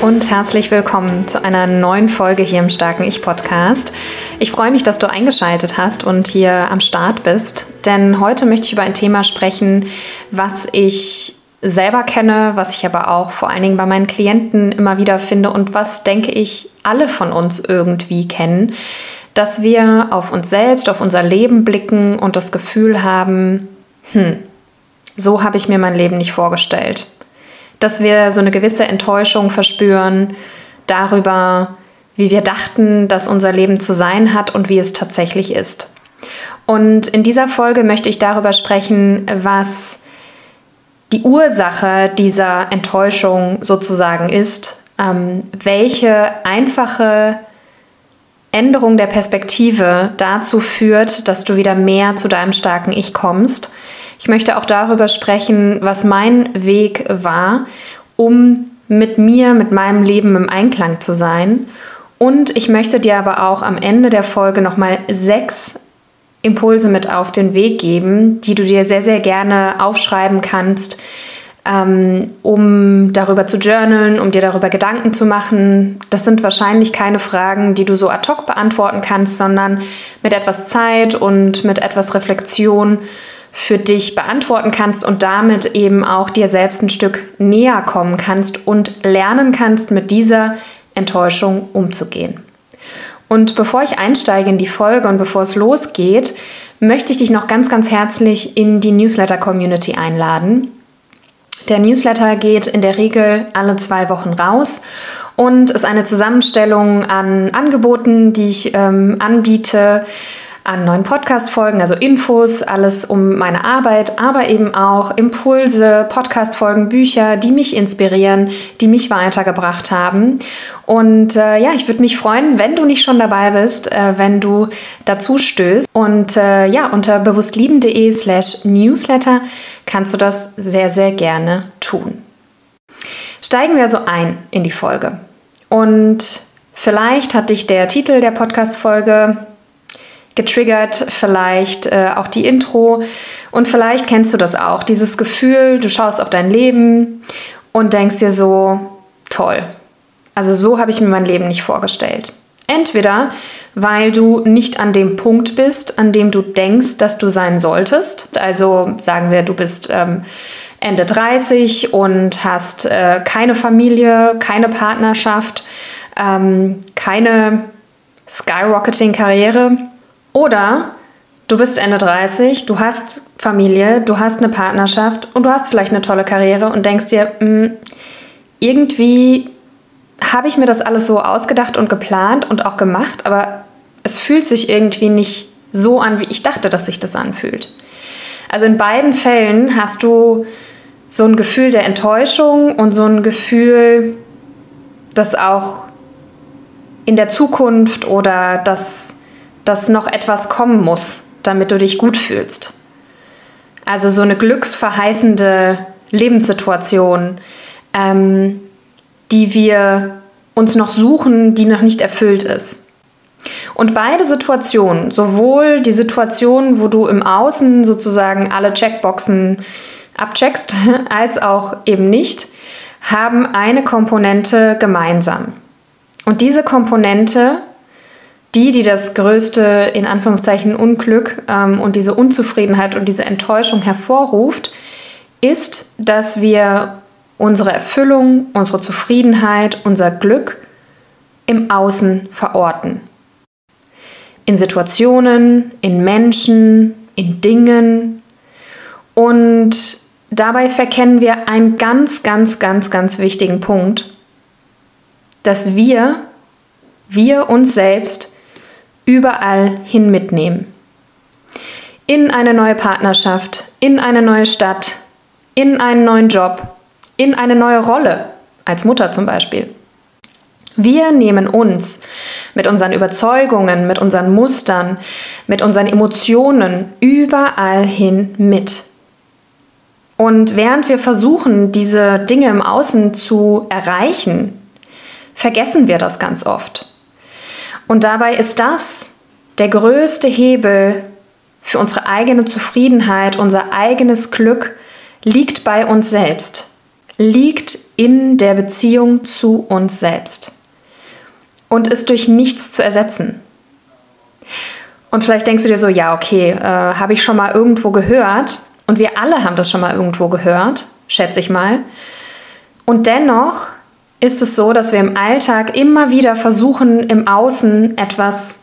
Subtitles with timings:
[0.00, 3.92] Und herzlich willkommen zu einer neuen Folge hier im Starken Ich Podcast.
[4.38, 8.66] Ich freue mich, dass du eingeschaltet hast und hier am Start bist, denn heute möchte
[8.66, 9.86] ich über ein Thema sprechen,
[10.30, 14.98] was ich selber kenne, was ich aber auch vor allen Dingen bei meinen Klienten immer
[14.98, 18.74] wieder finde und was, denke ich, alle von uns irgendwie kennen,
[19.34, 23.66] dass wir auf uns selbst, auf unser Leben blicken und das Gefühl haben,
[24.12, 24.36] hm,
[25.16, 27.08] so habe ich mir mein Leben nicht vorgestellt
[27.80, 30.36] dass wir so eine gewisse Enttäuschung verspüren
[30.86, 31.76] darüber,
[32.16, 35.92] wie wir dachten, dass unser Leben zu sein hat und wie es tatsächlich ist.
[36.66, 40.00] Und in dieser Folge möchte ich darüber sprechen, was
[41.12, 47.38] die Ursache dieser Enttäuschung sozusagen ist, ähm, welche einfache
[48.50, 53.70] Änderung der Perspektive dazu führt, dass du wieder mehr zu deinem starken Ich kommst
[54.18, 57.66] ich möchte auch darüber sprechen, was mein Weg war,
[58.16, 61.68] um mit mir, mit meinem Leben im Einklang zu sein.
[62.18, 65.78] Und ich möchte dir aber auch am Ende der Folge nochmal sechs
[66.42, 70.98] Impulse mit auf den Weg geben, die du dir sehr, sehr gerne aufschreiben kannst,
[71.64, 75.98] ähm, um darüber zu journalen, um dir darüber Gedanken zu machen.
[76.10, 79.82] Das sind wahrscheinlich keine Fragen, die du so ad hoc beantworten kannst, sondern
[80.22, 82.98] mit etwas Zeit und mit etwas Reflexion
[83.52, 88.66] für dich beantworten kannst und damit eben auch dir selbst ein Stück näher kommen kannst
[88.66, 90.56] und lernen kannst, mit dieser
[90.94, 92.40] Enttäuschung umzugehen.
[93.28, 96.34] Und bevor ich einsteige in die Folge und bevor es losgeht,
[96.80, 100.70] möchte ich dich noch ganz, ganz herzlich in die Newsletter-Community einladen.
[101.68, 104.82] Der Newsletter geht in der Regel alle zwei Wochen raus
[105.36, 110.06] und ist eine Zusammenstellung an Angeboten, die ich ähm, anbiete
[110.68, 117.38] an neuen Podcast-Folgen, also Infos, alles um meine Arbeit, aber eben auch Impulse, Podcast-Folgen, Bücher,
[117.38, 118.50] die mich inspirieren,
[118.82, 120.38] die mich weitergebracht haben.
[120.84, 124.40] Und äh, ja, ich würde mich freuen, wenn du nicht schon dabei bist, äh, wenn
[124.40, 124.68] du
[125.06, 125.88] dazu stößt.
[125.94, 129.40] Und äh, ja, unter bewusstlieben.de slash newsletter
[129.86, 132.22] kannst du das sehr, sehr gerne tun.
[133.40, 135.18] Steigen wir also ein in die Folge.
[135.70, 136.40] Und
[136.74, 139.47] vielleicht hat dich der Titel der Podcast-Folge
[140.38, 143.02] getriggert, vielleicht äh, auch die Intro.
[143.50, 147.22] Und vielleicht kennst du das auch, dieses Gefühl, du schaust auf dein Leben
[147.72, 148.80] und denkst dir so,
[149.28, 149.62] toll.
[150.34, 152.32] Also so habe ich mir mein Leben nicht vorgestellt.
[152.66, 153.32] Entweder
[153.80, 158.38] weil du nicht an dem Punkt bist, an dem du denkst, dass du sein solltest.
[158.38, 160.24] Also sagen wir, du bist ähm,
[160.80, 165.64] Ende 30 und hast äh, keine Familie, keine Partnerschaft,
[166.16, 167.64] ähm, keine
[168.28, 169.78] Skyrocketing-Karriere
[170.38, 170.92] oder
[171.48, 175.92] du bist Ende 30, du hast Familie, du hast eine Partnerschaft und du hast vielleicht
[175.92, 177.70] eine tolle Karriere und denkst dir, mh, hm,
[178.60, 179.50] irgendwie
[180.32, 183.64] habe ich mir das alles so ausgedacht und geplant und auch gemacht, aber
[184.02, 187.72] es fühlt sich irgendwie nicht so an, wie ich dachte, dass sich das anfühlt.
[188.48, 190.46] Also in beiden Fällen hast du
[191.10, 194.14] so ein Gefühl der Enttäuschung und so ein Gefühl,
[195.14, 195.82] dass auch
[197.04, 199.14] in der Zukunft oder dass
[199.68, 202.72] dass noch etwas kommen muss, damit du dich gut fühlst.
[203.84, 205.78] Also so eine glücksverheißende
[206.10, 207.38] Lebenssituation,
[207.92, 208.60] ähm,
[209.30, 210.22] die wir
[210.54, 212.78] uns noch suchen, die noch nicht erfüllt ist.
[213.74, 219.58] Und beide Situationen, sowohl die Situation, wo du im Außen sozusagen alle Checkboxen
[220.16, 220.74] abcheckst,
[221.10, 222.48] als auch eben nicht,
[223.02, 225.52] haben eine Komponente gemeinsam.
[226.24, 227.58] Und diese Komponente
[228.54, 234.72] die, die das größte, in Anführungszeichen, Unglück ähm, und diese Unzufriedenheit und diese Enttäuschung hervorruft,
[235.40, 237.02] ist, dass wir
[237.36, 240.56] unsere Erfüllung, unsere Zufriedenheit, unser Glück
[241.46, 243.00] im Außen verorten.
[244.44, 248.22] In Situationen, in Menschen, in Dingen.
[249.14, 249.98] Und
[250.30, 254.10] dabei verkennen wir einen ganz, ganz, ganz, ganz wichtigen Punkt,
[255.42, 256.22] dass wir,
[257.08, 258.34] wir uns selbst
[259.08, 260.66] überall hin mitnehmen.
[262.06, 264.96] In eine neue Partnerschaft, in eine neue Stadt,
[265.54, 266.76] in einen neuen Job,
[267.16, 268.26] in eine neue Rolle,
[268.66, 269.74] als Mutter zum Beispiel.
[270.76, 272.00] Wir nehmen uns
[272.54, 274.98] mit unseren Überzeugungen, mit unseren Mustern,
[275.46, 278.82] mit unseren Emotionen überall hin mit.
[280.18, 284.60] Und während wir versuchen, diese Dinge im Außen zu erreichen,
[285.34, 286.87] vergessen wir das ganz oft.
[287.88, 289.08] Und dabei ist das
[289.56, 291.02] der größte Hebel
[291.62, 294.76] für unsere eigene Zufriedenheit, unser eigenes Glück
[295.24, 296.68] liegt bei uns selbst,
[297.16, 300.52] liegt in der Beziehung zu uns selbst
[301.68, 303.40] und ist durch nichts zu ersetzen.
[305.10, 308.60] Und vielleicht denkst du dir so, ja, okay, äh, habe ich schon mal irgendwo gehört
[308.86, 311.80] und wir alle haben das schon mal irgendwo gehört, schätze ich mal.
[312.84, 313.68] Und dennoch
[314.20, 318.60] ist es so, dass wir im Alltag immer wieder versuchen, im Außen etwas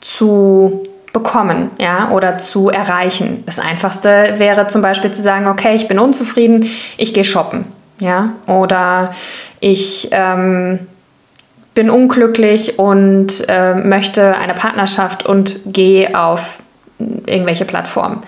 [0.00, 3.44] zu bekommen, ja, oder zu erreichen.
[3.46, 6.68] Das einfachste wäre zum Beispiel zu sagen, okay, ich bin unzufrieden,
[6.98, 7.66] ich gehe shoppen,
[8.00, 9.14] ja, oder
[9.60, 10.80] ich ähm,
[11.74, 16.58] bin unglücklich und äh, möchte eine Partnerschaft und gehe auf
[16.98, 18.22] irgendwelche Plattformen.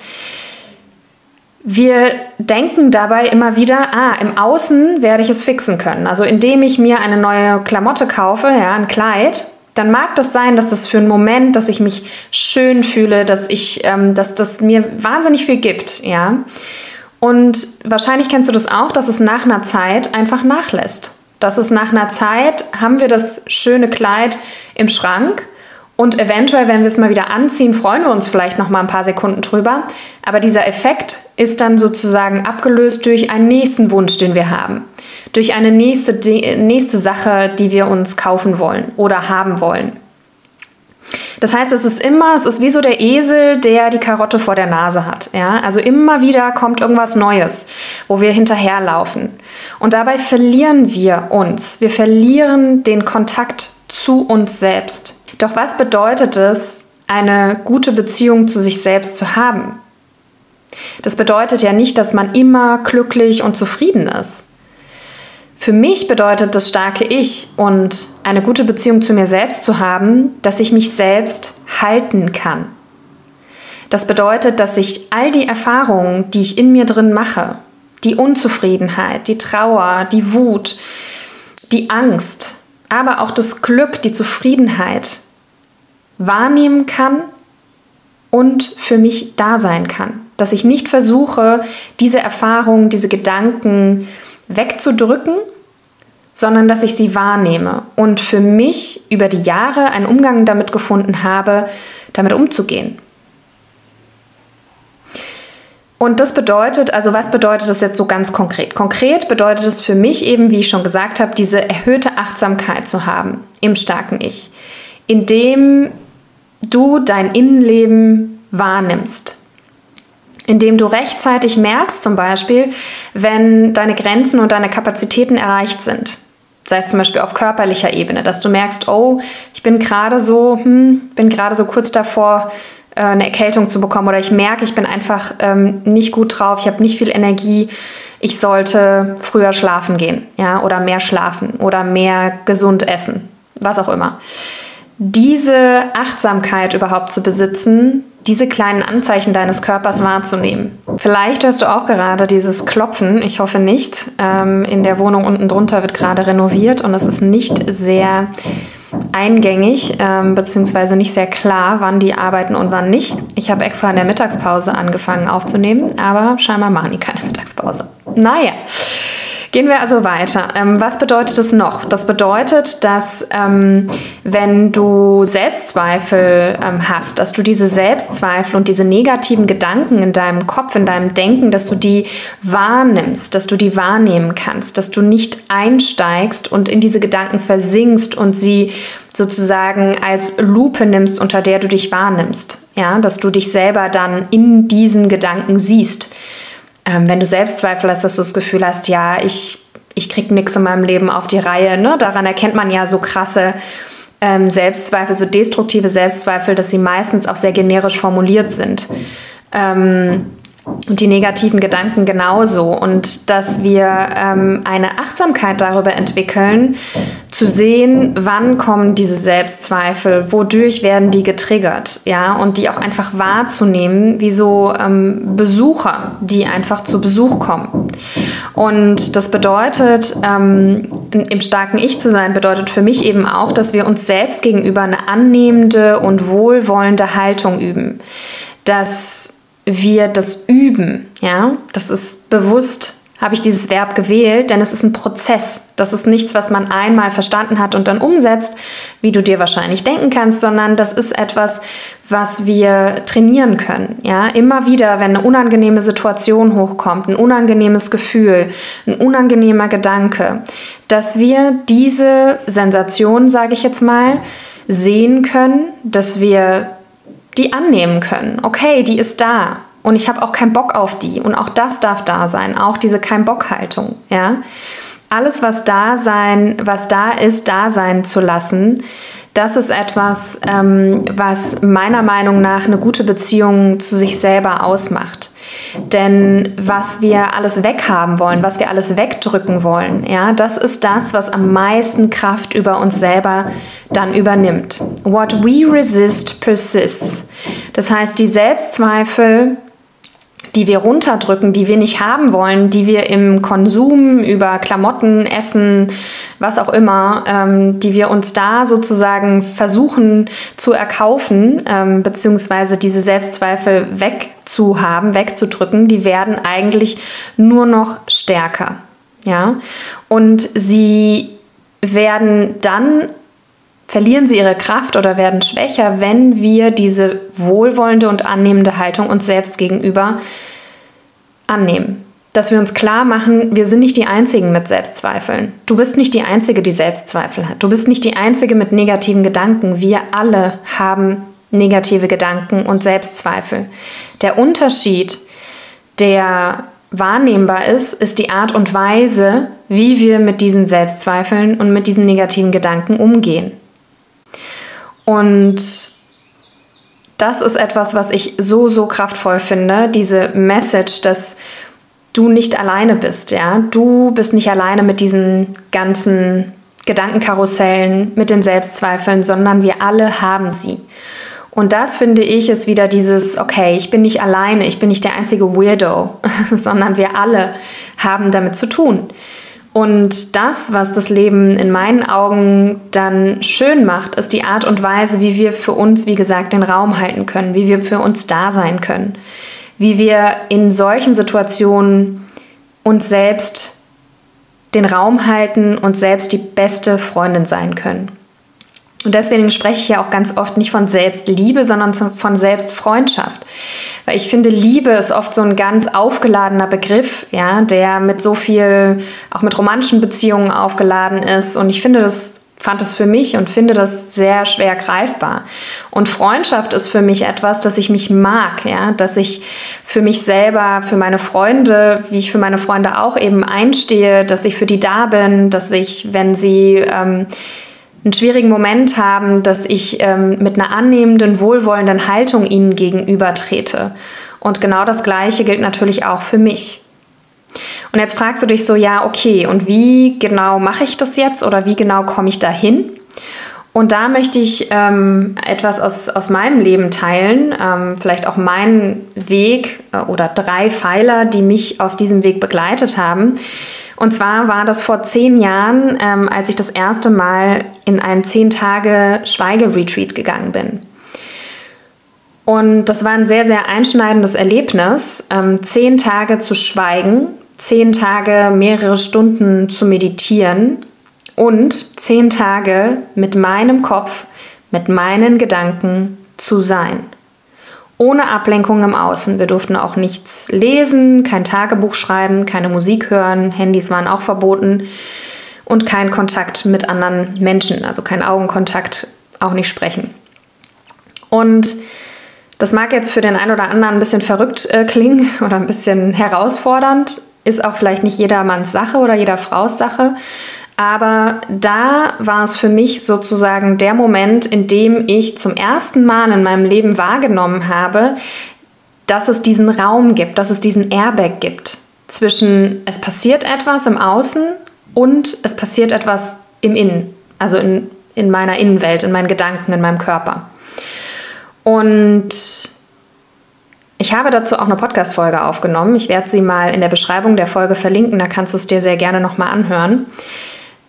[1.69, 6.07] Wir denken dabei immer wieder, ah, im Außen werde ich es fixen können.
[6.07, 10.55] Also indem ich mir eine neue Klamotte kaufe, ja, ein Kleid, dann mag das sein,
[10.55, 14.61] dass das für einen Moment, dass ich mich schön fühle, dass ich, ähm, dass das
[14.61, 16.45] mir wahnsinnig viel gibt, ja.
[17.19, 21.15] Und wahrscheinlich kennst du das auch, dass es nach einer Zeit einfach nachlässt.
[21.41, 24.39] Dass es nach einer Zeit haben wir das schöne Kleid
[24.77, 25.43] im Schrank
[25.97, 28.87] und eventuell, wenn wir es mal wieder anziehen, freuen wir uns vielleicht noch mal ein
[28.87, 29.85] paar Sekunden drüber.
[30.25, 34.85] Aber dieser Effekt ist dann sozusagen abgelöst durch einen nächsten Wunsch, den wir haben
[35.37, 36.15] durch eine nächste,
[36.57, 39.93] nächste Sache, die wir uns kaufen wollen oder haben wollen.
[41.41, 44.55] Das heißt, es ist immer, es ist wie so der Esel, der die Karotte vor
[44.55, 45.29] der Nase hat.
[45.35, 45.61] Ja?
[45.61, 47.69] Also immer wieder kommt irgendwas Neues,
[48.09, 49.29] wo wir hinterherlaufen.
[49.79, 51.83] Und dabei verlieren wir uns.
[51.83, 55.16] Wir verlieren den Kontakt zu uns selbst.
[55.39, 59.79] Doch was bedeutet es, eine gute Beziehung zu sich selbst zu haben?
[61.03, 64.45] Das bedeutet ja nicht, dass man immer glücklich und zufrieden ist.
[65.57, 70.35] Für mich bedeutet das starke Ich und eine gute Beziehung zu mir selbst zu haben,
[70.43, 72.67] dass ich mich selbst halten kann.
[73.89, 77.57] Das bedeutet, dass ich all die Erfahrungen, die ich in mir drin mache,
[78.05, 80.77] die Unzufriedenheit, die Trauer, die Wut,
[81.73, 82.57] die Angst,
[82.89, 85.19] aber auch das Glück, die Zufriedenheit
[86.19, 87.23] wahrnehmen kann
[88.31, 90.21] und für mich da sein kann.
[90.37, 91.65] Dass ich nicht versuche,
[92.01, 94.07] diese Erfahrungen, diese Gedanken,
[94.49, 95.37] wegzudrücken,
[96.35, 101.23] sondern dass ich sie wahrnehme und für mich über die Jahre einen Umgang damit gefunden
[101.23, 101.69] habe,
[102.13, 102.99] damit umzugehen.
[105.99, 108.75] Und das bedeutet, also was bedeutet das jetzt so ganz konkret?
[108.75, 113.07] Konkret bedeutet es für mich eben, wie ich schon gesagt habe, diese erhöhte Achtsamkeit zu
[113.07, 114.51] haben im starken Ich,
[115.07, 115.91] indem
[116.71, 119.37] du dein Innenleben wahrnimmst
[120.47, 122.71] indem du rechtzeitig merkst, zum Beispiel,
[123.15, 126.19] wenn deine Grenzen und deine Kapazitäten erreicht sind.
[126.65, 129.21] Sei es zum Beispiel auf körperlicher Ebene, dass du merkst, oh,
[129.55, 132.51] ich bin gerade so, hm, bin gerade so kurz davor,
[132.95, 136.61] äh, eine Erkältung zu bekommen oder ich merke, ich bin einfach ähm, nicht gut drauf,
[136.61, 137.69] ich habe nicht viel Energie,
[138.19, 143.29] ich sollte früher schlafen gehen, ja, oder mehr schlafen oder mehr gesund essen,
[143.61, 144.19] was auch immer.
[144.99, 150.79] Diese Achtsamkeit überhaupt zu besitzen, diese kleinen Anzeichen deines Körpers wahrzunehmen.
[150.97, 154.07] Vielleicht hörst du auch gerade dieses Klopfen, ich hoffe nicht.
[154.19, 158.29] Ähm, in der Wohnung unten drunter wird gerade renoviert und es ist nicht sehr
[159.13, 163.17] eingängig, ähm, beziehungsweise nicht sehr klar, wann die arbeiten und wann nicht.
[163.35, 167.87] Ich habe extra in der Mittagspause angefangen aufzunehmen, aber scheinbar machen die keine Mittagspause.
[168.17, 168.53] Naja.
[169.57, 170.49] Gehen wir also weiter.
[170.55, 171.87] Ähm, was bedeutet es noch?
[171.87, 173.89] Das bedeutet, dass ähm,
[174.23, 180.47] wenn du Selbstzweifel ähm, hast, dass du diese Selbstzweifel und diese negativen Gedanken in deinem
[180.47, 182.05] Kopf, in deinem Denken, dass du die
[182.43, 188.15] wahrnimmst, dass du die wahrnehmen kannst, dass du nicht einsteigst und in diese Gedanken versinkst
[188.15, 188.75] und sie
[189.15, 192.59] sozusagen als Lupe nimmst, unter der du dich wahrnimmst.
[192.75, 196.15] Ja, dass du dich selber dann in diesen Gedanken siehst
[196.87, 199.59] ähm, wenn du Selbstzweifel hast, dass du das Gefühl hast, ja, ich,
[199.95, 201.97] ich krieg nichts in meinem Leben auf die Reihe, ne?
[201.99, 203.55] daran erkennt man ja so krasse
[204.21, 208.89] ähm, Selbstzweifel, so destruktive Selbstzweifel, dass sie meistens auch sehr generisch formuliert sind.
[209.53, 210.27] Ähm,
[210.67, 212.73] und die negativen Gedanken genauso.
[212.73, 216.77] Und dass wir ähm, eine Achtsamkeit darüber entwickeln,
[217.31, 223.19] zu sehen, wann kommen diese Selbstzweifel, wodurch werden die getriggert, ja, und die auch einfach
[223.19, 227.89] wahrzunehmen, wie so ähm, Besucher, die einfach zu Besuch kommen.
[228.55, 233.73] Und das bedeutet, ähm, im starken Ich zu sein, bedeutet für mich eben auch, dass
[233.73, 238.01] wir uns selbst gegenüber eine annehmende und wohlwollende Haltung üben.
[238.65, 239.36] Dass
[239.67, 241.09] wir das üben.
[241.21, 245.63] Ja, das ist bewusst habe ich dieses Verb gewählt, denn es ist ein Prozess.
[245.77, 248.55] Das ist nichts, was man einmal verstanden hat und dann umsetzt,
[249.01, 251.63] wie du dir wahrscheinlich denken kannst, sondern das ist etwas,
[252.09, 253.99] was wir trainieren können.
[254.03, 258.51] Ja, immer wieder, wenn eine unangenehme Situation hochkommt, ein unangenehmes Gefühl,
[258.87, 260.43] ein unangenehmer Gedanke,
[260.89, 264.21] dass wir diese Sensation, sage ich jetzt mal,
[264.69, 266.77] sehen können, dass wir
[267.39, 268.41] die annehmen können.
[268.43, 271.81] Okay, die ist da und ich habe auch keinen Bock auf die und auch das
[271.81, 274.39] darf da sein, auch diese kein Bock Haltung, ja?
[275.09, 278.83] Alles was da sein, was da ist, da sein zu lassen,
[279.35, 285.31] das ist etwas, ähm, was meiner Meinung nach eine gute Beziehung zu sich selber ausmacht.
[285.93, 291.13] Denn was wir alles weghaben wollen, was wir alles wegdrücken wollen, ja, das ist das,
[291.13, 293.47] was am meisten Kraft über uns selber
[293.91, 294.83] dann übernimmt.
[295.05, 297.25] What we resist persists.
[297.73, 299.57] Das heißt, die Selbstzweifel,
[300.57, 305.93] die wir runterdrücken, die wir nicht haben wollen, die wir im Konsum über Klamotten, Essen,
[306.39, 313.03] was auch immer, ähm, die wir uns da sozusagen versuchen zu erkaufen, ähm, beziehungsweise diese
[313.03, 316.99] Selbstzweifel wegzuhaben, wegzudrücken, die werden eigentlich
[317.37, 318.77] nur noch stärker.
[319.25, 319.57] Ja?
[320.09, 321.37] Und sie
[321.83, 323.11] werden dann
[323.87, 329.27] verlieren sie ihre Kraft oder werden schwächer, wenn wir diese wohlwollende und annehmende Haltung uns
[329.27, 330.21] selbst gegenüber
[331.47, 332.05] annehmen.
[332.33, 335.53] Dass wir uns klar machen, wir sind nicht die Einzigen mit Selbstzweifeln.
[335.65, 337.63] Du bist nicht die Einzige, die Selbstzweifel hat.
[337.63, 339.81] Du bist nicht die Einzige mit negativen Gedanken.
[339.81, 343.67] Wir alle haben negative Gedanken und Selbstzweifel.
[344.21, 345.19] Der Unterschied,
[345.99, 351.87] der wahrnehmbar ist, ist die Art und Weise, wie wir mit diesen Selbstzweifeln und mit
[351.87, 353.53] diesen negativen Gedanken umgehen.
[355.07, 355.57] Und
[357.17, 361.37] das ist etwas, was ich so, so kraftvoll finde, diese Message, dass
[362.13, 363.61] du nicht alleine bist, ja.
[363.71, 366.53] Du bist nicht alleine mit diesen ganzen
[366.85, 370.81] Gedankenkarussellen, mit den Selbstzweifeln, sondern wir alle haben sie.
[371.51, 375.05] Und das finde ich ist wieder dieses, okay, ich bin nicht alleine, ich bin nicht
[375.05, 376.21] der einzige Weirdo,
[376.53, 377.55] sondern wir alle
[377.97, 379.09] haben damit zu tun.
[379.77, 384.83] Und das, was das Leben in meinen Augen dann schön macht, ist die Art und
[384.83, 388.27] Weise, wie wir für uns, wie gesagt, den Raum halten können, wie wir für uns
[388.27, 389.19] da sein können,
[389.77, 392.25] wie wir in solchen Situationen
[392.85, 393.83] uns selbst
[394.75, 398.16] den Raum halten und selbst die beste Freundin sein können.
[399.07, 403.47] Und deswegen spreche ich ja auch ganz oft nicht von Selbstliebe, sondern von Selbstfreundschaft.
[404.05, 408.35] Weil ich finde, Liebe ist oft so ein ganz aufgeladener Begriff, ja, der mit so
[408.35, 408.99] viel,
[409.31, 411.57] auch mit romantischen Beziehungen aufgeladen ist.
[411.57, 415.45] Und ich finde das fand es für mich und finde das sehr schwer greifbar.
[415.91, 419.43] Und Freundschaft ist für mich etwas, dass ich mich mag, ja, dass ich
[419.85, 424.45] für mich selber, für meine Freunde, wie ich für meine Freunde auch eben einstehe, dass
[424.45, 427.27] ich für die da bin, dass ich, wenn sie ähm,
[428.07, 433.97] einen schwierigen Moment haben, dass ich ähm, mit einer annehmenden, wohlwollenden Haltung ihnen gegenüber trete.
[434.39, 436.83] Und genau das Gleiche gilt natürlich auch für mich.
[437.91, 441.43] Und jetzt fragst du dich so, ja, okay, und wie genau mache ich das jetzt
[441.43, 442.93] oder wie genau komme ich dahin?
[443.73, 449.05] Und da möchte ich ähm, etwas aus, aus meinem Leben teilen, ähm, vielleicht auch meinen
[449.17, 453.35] Weg äh, oder drei Pfeiler, die mich auf diesem Weg begleitet haben,
[453.97, 458.25] und zwar war das vor zehn Jahren, ähm, als ich das erste Mal in einen
[458.25, 460.81] zehn Tage Schweigeretreat gegangen bin.
[462.45, 468.55] Und das war ein sehr, sehr einschneidendes Erlebnis, ähm, zehn Tage zu schweigen, zehn Tage
[468.55, 470.85] mehrere Stunden zu meditieren
[471.35, 474.27] und zehn Tage mit meinem Kopf,
[474.71, 477.01] mit meinen Gedanken zu sein
[477.99, 479.39] ohne Ablenkung im Außen.
[479.39, 484.89] Wir durften auch nichts lesen, kein Tagebuch schreiben, keine Musik hören, Handys waren auch verboten
[485.65, 489.07] und kein Kontakt mit anderen Menschen, also kein Augenkontakt,
[489.41, 490.15] auch nicht sprechen.
[491.29, 491.75] Und
[492.59, 495.67] das mag jetzt für den einen oder anderen ein bisschen verrückt äh, klingen oder ein
[495.67, 500.17] bisschen herausfordernd, ist auch vielleicht nicht jedermanns Sache oder jeder Frau's Sache.
[500.77, 506.31] Aber da war es für mich sozusagen der Moment, in dem ich zum ersten Mal
[506.31, 508.17] in meinem Leben wahrgenommen habe,
[509.07, 511.79] dass es diesen Raum gibt, dass es diesen Airbag gibt
[512.09, 514.43] zwischen es passiert etwas im Außen
[514.95, 519.81] und es passiert etwas im Innen, also in, in meiner Innenwelt, in meinen Gedanken, in
[519.81, 520.49] meinem Körper.
[521.65, 522.29] Und
[523.99, 525.97] ich habe dazu auch eine Podcast-Folge aufgenommen.
[525.97, 528.83] Ich werde sie mal in der Beschreibung der Folge verlinken, da kannst du es dir
[528.83, 530.07] sehr gerne nochmal anhören.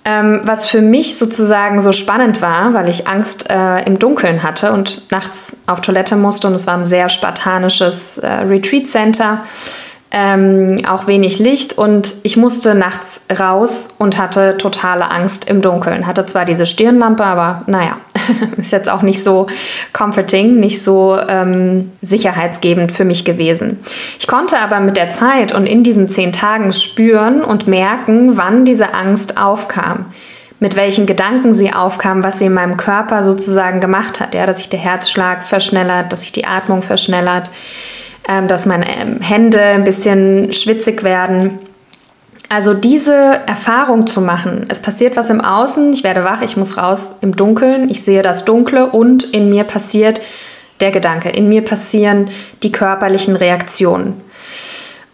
[0.09, 4.71] Ähm, was für mich sozusagen so spannend war, weil ich Angst äh, im Dunkeln hatte
[4.71, 9.43] und nachts auf Toilette musste und es war ein sehr spartanisches äh, Retreat-Center
[10.09, 16.07] ähm, auch wenig Licht und ich musste nachts raus und hatte totale Angst im Dunkeln.
[16.07, 17.97] Hatte zwar diese Stirnlampe, aber naja,
[18.57, 19.47] ist jetzt auch nicht so
[19.91, 23.79] comforting, nicht so ähm, sicherheitsgebend für mich gewesen.
[24.17, 28.63] Ich konnte aber mit der Zeit und in diesen zehn Tagen spüren und merken, wann
[28.63, 30.05] diese Angst aufkam
[30.59, 34.57] mit welchen Gedanken sie aufkam, was sie in meinem Körper sozusagen gemacht hat, ja, dass
[34.57, 37.51] sich der Herzschlag verschnellert, dass sich die Atmung verschnellert,
[38.27, 41.59] ähm, dass meine ähm, Hände ein bisschen schwitzig werden.
[42.49, 46.77] Also diese Erfahrung zu machen, es passiert was im Außen, ich werde wach, ich muss
[46.77, 50.21] raus im Dunkeln, ich sehe das Dunkle und in mir passiert
[50.79, 52.29] der Gedanke, in mir passieren
[52.63, 54.21] die körperlichen Reaktionen.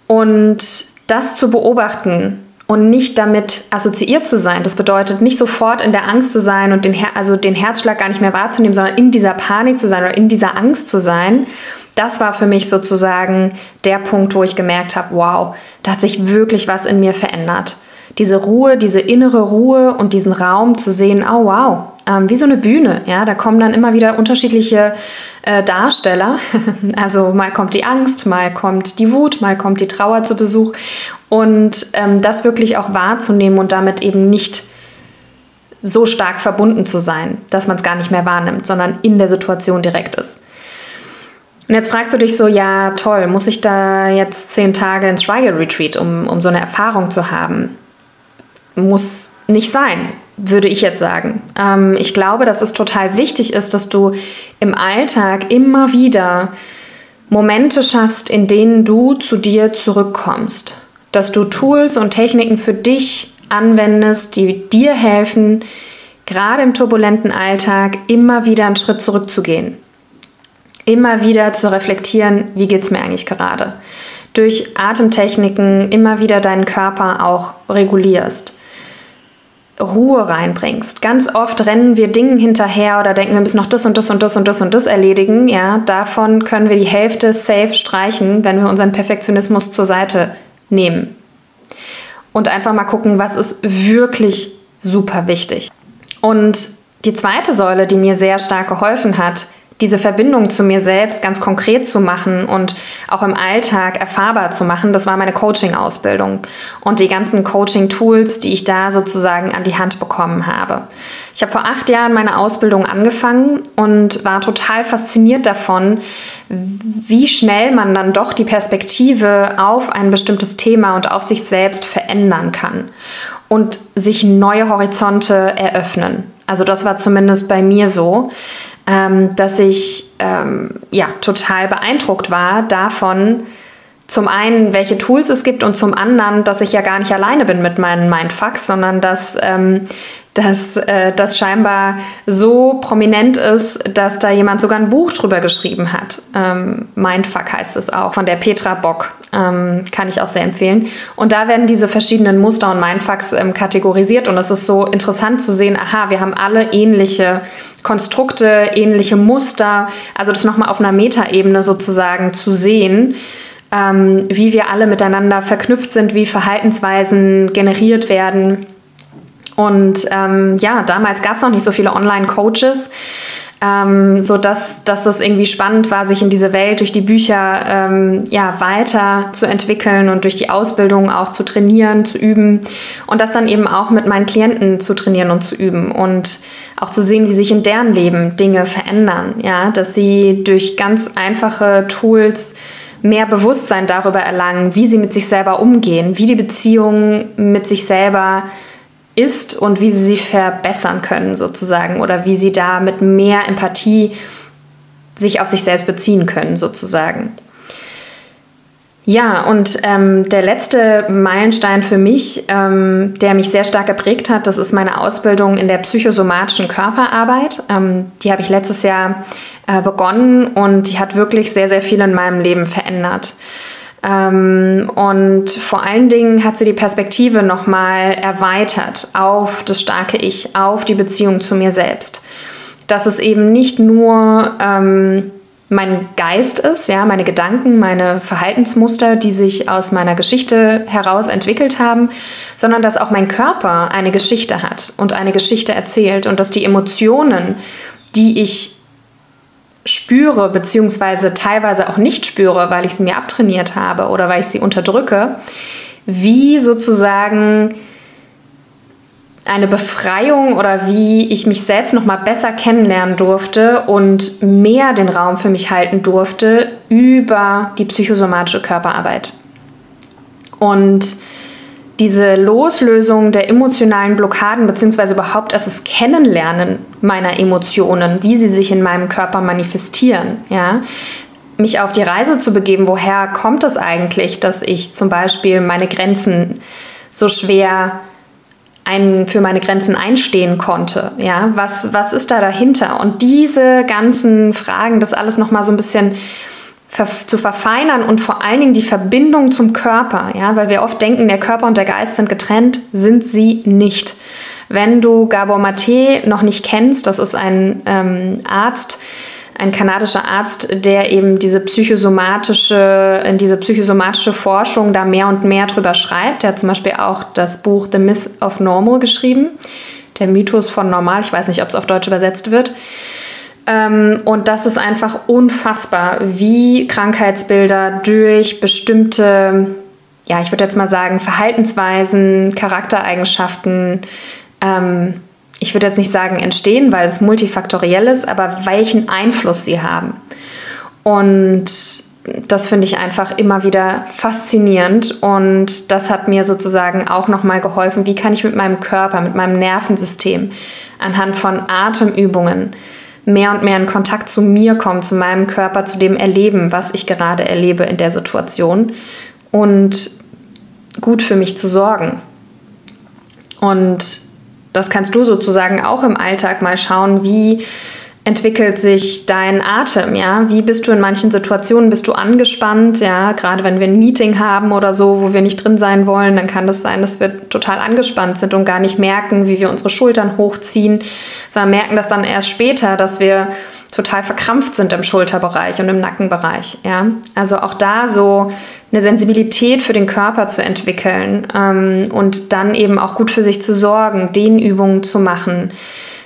[0.06, 0.64] Und
[1.08, 6.08] das zu beobachten und nicht damit assoziiert zu sein, das bedeutet nicht sofort in der
[6.08, 9.10] Angst zu sein und den, Her also den Herzschlag gar nicht mehr wahrzunehmen, sondern in
[9.10, 11.48] dieser Panik zu sein oder in dieser Angst zu sein
[11.96, 16.28] das war für mich sozusagen der Punkt, wo ich gemerkt habe, wow, da hat sich
[16.28, 17.78] wirklich was in mir verändert.
[18.18, 22.46] Diese Ruhe, diese innere Ruhe und diesen Raum zu sehen, oh wow, ähm, wie so
[22.46, 23.02] eine Bühne.
[23.06, 24.94] Ja, da kommen dann immer wieder unterschiedliche
[25.44, 26.38] äh, Darsteller.
[26.96, 30.74] also mal kommt die Angst, mal kommt die Wut, mal kommt die Trauer zu Besuch.
[31.30, 34.64] Und ähm, das wirklich auch wahrzunehmen und damit eben nicht
[35.82, 39.28] so stark verbunden zu sein, dass man es gar nicht mehr wahrnimmt, sondern in der
[39.28, 40.40] Situation direkt ist.
[41.68, 45.24] Und jetzt fragst du dich so, ja toll, muss ich da jetzt zehn Tage ins
[45.24, 47.78] Schweigeretreat, um, um so eine Erfahrung zu haben?
[48.76, 51.42] Muss nicht sein, würde ich jetzt sagen.
[51.58, 54.14] Ähm, ich glaube, dass es total wichtig ist, dass du
[54.60, 56.54] im Alltag immer wieder
[57.30, 60.78] Momente schaffst, in denen du zu dir zurückkommst.
[61.12, 65.64] Dass du Tools und Techniken für dich anwendest, die dir helfen,
[66.26, 69.78] gerade im turbulenten Alltag immer wieder einen Schritt zurückzugehen
[70.86, 73.74] immer wieder zu reflektieren, wie geht es mir eigentlich gerade.
[74.34, 78.58] Durch Atemtechniken immer wieder deinen Körper auch regulierst.
[79.80, 81.02] Ruhe reinbringst.
[81.02, 84.22] Ganz oft rennen wir Dingen hinterher oder denken, wir müssen noch das und das und
[84.22, 85.48] das und das und das erledigen.
[85.48, 90.36] Ja, davon können wir die Hälfte safe streichen, wenn wir unseren Perfektionismus zur Seite
[90.70, 91.16] nehmen.
[92.34, 95.70] Und einfach mal gucken, was ist wirklich super wichtig.
[96.22, 96.70] Und
[97.06, 99.48] die zweite Säule, die mir sehr stark geholfen hat,
[99.82, 102.76] diese Verbindung zu mir selbst ganz konkret zu machen und
[103.08, 106.40] auch im Alltag erfahrbar zu machen, das war meine Coaching-Ausbildung
[106.82, 110.88] und die ganzen Coaching-Tools, die ich da sozusagen an die Hand bekommen habe.
[111.36, 116.00] Ich habe vor acht Jahren meine Ausbildung angefangen und war total fasziniert davon,
[116.50, 121.86] wie schnell man dann doch die Perspektive auf ein bestimmtes Thema und auf sich selbst
[121.86, 122.90] verändern kann
[123.48, 126.32] und sich neue Horizonte eröffnen.
[126.46, 128.32] Also das war zumindest bei mir so
[128.88, 133.44] ähm, dass ich ähm, ja, total beeindruckt war davon,
[134.08, 137.46] zum einen, welche Tools es gibt und zum anderen, dass ich ja gar nicht alleine
[137.46, 139.88] bin mit meinen Mindfucks, sondern dass ähm,
[140.34, 145.94] dass äh, das scheinbar so prominent ist, dass da jemand sogar ein Buch drüber geschrieben
[145.94, 146.22] hat.
[146.36, 149.14] Ähm, Mindfuck heißt es auch, von der Petra Bock.
[149.32, 150.88] Ähm, kann ich auch sehr empfehlen.
[151.16, 155.42] Und da werden diese verschiedenen Muster und Mindfucks ähm, kategorisiert und es ist so interessant
[155.42, 157.42] zu sehen, aha, wir haben alle ähnliche
[157.84, 159.88] Konstrukte, ähnliche Muster.
[160.18, 163.16] Also das nochmal auf einer Metaebene sozusagen zu sehen.
[163.72, 168.68] Ähm, wie wir alle miteinander verknüpft sind, wie Verhaltensweisen generiert werden
[169.56, 172.90] und ähm, ja, damals gab es noch nicht so viele Online-Coaches,
[173.62, 178.24] ähm, sodass dass es irgendwie spannend war, sich in diese Welt durch die Bücher ähm,
[178.30, 179.32] ja, weiter
[180.12, 182.62] und durch die Ausbildung auch zu trainieren, zu üben
[183.08, 186.40] und das dann eben auch mit meinen Klienten zu trainieren und zu üben und
[186.80, 191.12] auch zu sehen, wie sich in deren Leben Dinge verändern, ja, dass sie durch ganz
[191.16, 192.56] einfache Tools
[193.02, 197.86] mehr Bewusstsein darüber erlangen, wie sie mit sich selber umgehen, wie die Beziehung mit sich
[197.86, 198.44] selber
[199.16, 204.14] ist und wie sie sie verbessern können sozusagen oder wie sie da mit mehr Empathie
[205.16, 207.34] sich auf sich selbst beziehen können sozusagen.
[209.06, 214.48] Ja, und ähm, der letzte Meilenstein für mich, ähm, der mich sehr stark geprägt hat,
[214.48, 217.64] das ist meine Ausbildung in der psychosomatischen Körperarbeit.
[217.70, 219.26] Ähm, die habe ich letztes Jahr
[219.68, 223.34] äh, begonnen und die hat wirklich sehr, sehr viel in meinem Leben verändert.
[224.04, 230.56] Ähm, und vor allen Dingen hat sie die Perspektive nochmal erweitert auf das starke Ich,
[230.56, 232.24] auf die Beziehung zu mir selbst.
[232.88, 235.32] Dass es eben nicht nur ähm,
[235.70, 241.80] mein Geist ist, ja, meine Gedanken, meine Verhaltensmuster, die sich aus meiner Geschichte heraus entwickelt
[241.80, 242.10] haben,
[242.56, 246.66] sondern dass auch mein Körper eine Geschichte hat und eine Geschichte erzählt und dass die
[246.66, 247.56] Emotionen,
[248.16, 248.78] die ich
[249.86, 254.48] spüre, beziehungsweise teilweise auch nicht spüre, weil ich sie mir abtrainiert habe oder weil ich
[254.48, 255.36] sie unterdrücke,
[256.06, 257.76] wie sozusagen
[259.46, 265.10] eine Befreiung oder wie ich mich selbst noch mal besser kennenlernen durfte und mehr den
[265.10, 269.34] Raum für mich halten durfte über die psychosomatische Körperarbeit.
[270.60, 271.18] Und
[272.00, 278.72] diese Loslösung der emotionalen Blockaden beziehungsweise überhaupt erst das Kennenlernen meiner Emotionen, wie sie sich
[278.72, 280.82] in meinem Körper manifestieren, ja,
[281.58, 285.88] mich auf die Reise zu begeben, woher kommt es eigentlich, dass ich zum Beispiel meine
[285.88, 286.62] Grenzen
[287.12, 288.00] so schwer
[288.86, 291.12] ein, für meine Grenzen einstehen konnte.
[291.18, 293.00] Ja, was, was ist da dahinter?
[293.00, 296.16] Und diese ganzen Fragen, das alles nochmal so ein bisschen
[297.26, 301.28] zu verfeinern und vor allen Dingen die Verbindung zum Körper, ja, weil wir oft denken,
[301.28, 304.14] der Körper und der Geist sind getrennt, sind sie nicht.
[304.70, 309.02] Wenn du Gabor Mate noch nicht kennst, das ist ein ähm, Arzt,
[309.64, 315.94] ein kanadischer Arzt, der eben diese psychosomatische, diese psychosomatische Forschung da mehr und mehr drüber
[315.94, 316.44] schreibt.
[316.44, 319.52] Der hat zum Beispiel auch das Buch The Myth of Normal geschrieben,
[320.20, 321.22] der Mythos von Normal.
[321.22, 322.74] Ich weiß nicht, ob es auf Deutsch übersetzt wird.
[323.66, 329.68] Ähm, und das ist einfach unfassbar, wie Krankheitsbilder durch bestimmte,
[330.28, 334.02] ja, ich würde jetzt mal sagen, Verhaltensweisen, Charaktereigenschaften,
[334.60, 335.22] ähm,
[335.60, 340.16] ich würde jetzt nicht sagen entstehen, weil es multifaktoriell ist, aber welchen Einfluss sie haben.
[341.04, 341.66] Und
[342.48, 348.06] das finde ich einfach immer wieder faszinierend und das hat mir sozusagen auch nochmal geholfen,
[348.06, 350.52] wie kann ich mit meinem Körper, mit meinem Nervensystem
[351.00, 352.72] anhand von Atemübungen
[353.26, 356.94] mehr und mehr in Kontakt zu mir kommen, zu meinem Körper, zu dem Erleben, was
[356.94, 358.94] ich gerade erlebe in der Situation
[359.52, 360.12] und
[361.02, 362.22] gut für mich zu sorgen.
[363.60, 364.23] Und
[364.74, 367.66] das kannst du sozusagen auch im Alltag mal schauen, wie
[368.26, 370.48] entwickelt sich dein Atem, ja?
[370.48, 373.34] Wie bist du in manchen Situationen, bist du angespannt, ja?
[373.34, 376.48] Gerade wenn wir ein Meeting haben oder so, wo wir nicht drin sein wollen, dann
[376.48, 379.90] kann das sein, dass wir total angespannt sind und gar nicht merken, wie wir unsere
[379.90, 381.04] Schultern hochziehen,
[381.50, 383.50] sondern merken das dann erst später, dass wir
[383.94, 387.06] total verkrampft sind im Schulterbereich und im Nackenbereich, ja?
[387.36, 388.52] Also auch da so
[388.92, 393.62] eine Sensibilität für den Körper zu entwickeln ähm, und dann eben auch gut für sich
[393.62, 395.72] zu sorgen, Dehnübungen zu machen,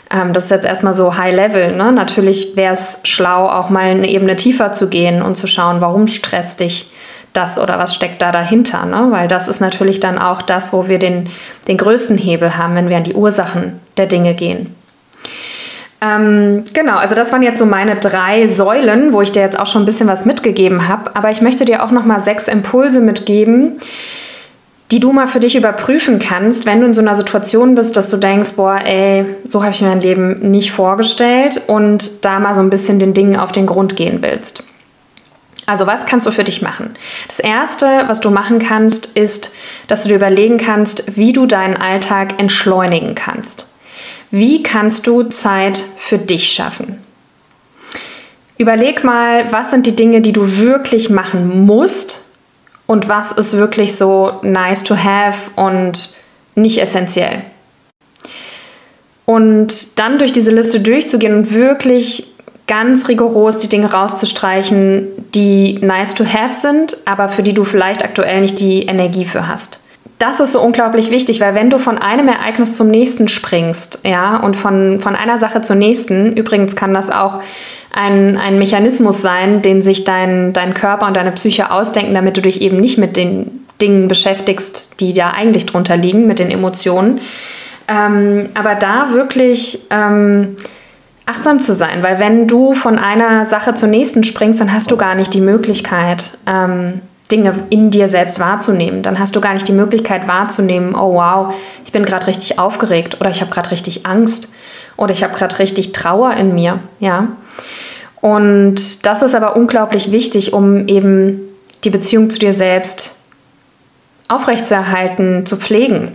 [0.10, 1.76] ähm, das ist jetzt erstmal so High Level.
[1.76, 1.92] Ne?
[1.92, 6.08] Natürlich wäre es schlau, auch mal eine Ebene tiefer zu gehen und zu schauen, warum
[6.08, 6.92] stresst dich
[7.34, 8.86] das oder was steckt da dahinter.
[8.86, 9.08] Ne?
[9.12, 11.30] Weil das ist natürlich dann auch das, wo wir den,
[11.68, 14.77] den größten Hebel haben, wenn wir an die Ursachen der Dinge gehen.
[16.00, 19.66] Ähm, genau, also das waren jetzt so meine drei Säulen, wo ich dir jetzt auch
[19.66, 21.16] schon ein bisschen was mitgegeben habe.
[21.16, 23.80] Aber ich möchte dir auch noch mal sechs Impulse mitgeben,
[24.92, 28.10] die du mal für dich überprüfen kannst, wenn du in so einer Situation bist, dass
[28.10, 32.56] du denkst, boah, ey, so habe ich mir mein Leben nicht vorgestellt und da mal
[32.56, 34.64] so ein bisschen den Dingen auf den Grund gehen willst.
[35.66, 36.96] Also was kannst du für dich machen?
[37.28, 39.54] Das Erste, was du machen kannst, ist,
[39.88, 43.68] dass du dir überlegen kannst, wie du deinen Alltag entschleunigen kannst.
[44.30, 47.02] Wie kannst du Zeit für dich schaffen?
[48.58, 52.28] Überleg mal, was sind die Dinge, die du wirklich machen musst,
[52.88, 56.16] und was ist wirklich so nice to have und
[56.56, 57.44] nicht essentiell.
[59.26, 62.34] Und dann durch diese Liste durchzugehen und wirklich
[62.66, 68.04] ganz rigoros die Dinge rauszustreichen, die nice to have sind, aber für die du vielleicht
[68.04, 69.82] aktuell nicht die Energie für hast.
[70.20, 74.38] Das ist so unglaublich wichtig, weil wenn du von einem Ereignis zum nächsten springst, ja,
[74.38, 77.42] und von, von einer Sache zur nächsten, übrigens kann das auch
[77.92, 82.42] ein, ein Mechanismus sein, den sich dein, dein Körper und deine Psyche ausdenken, damit du
[82.42, 87.22] dich eben nicht mit den Dingen beschäftigst, die da eigentlich drunter liegen, mit den Emotionen.
[87.88, 90.58] Ähm, aber da wirklich ähm,
[91.26, 94.98] achtsam zu sein, weil wenn du von einer Sache zur nächsten springst, dann hast du
[94.98, 97.02] gar nicht die Möglichkeit, ähm,
[97.32, 99.04] Dinge in dir selbst wahrzunehmen.
[99.04, 101.54] Dann hast du gar nicht die Möglichkeit wahrzunehmen, oh wow,
[101.86, 104.50] ich bin gerade richtig aufgeregt oder ich habe gerade richtig Angst
[104.96, 107.30] oder ich habe gerade richtig Trauer in mir, ja.
[108.22, 111.42] Und das ist aber unglaublich wichtig, um eben
[111.84, 113.20] die Beziehung zu dir selbst
[114.28, 116.14] aufrechtzuerhalten, zu pflegen.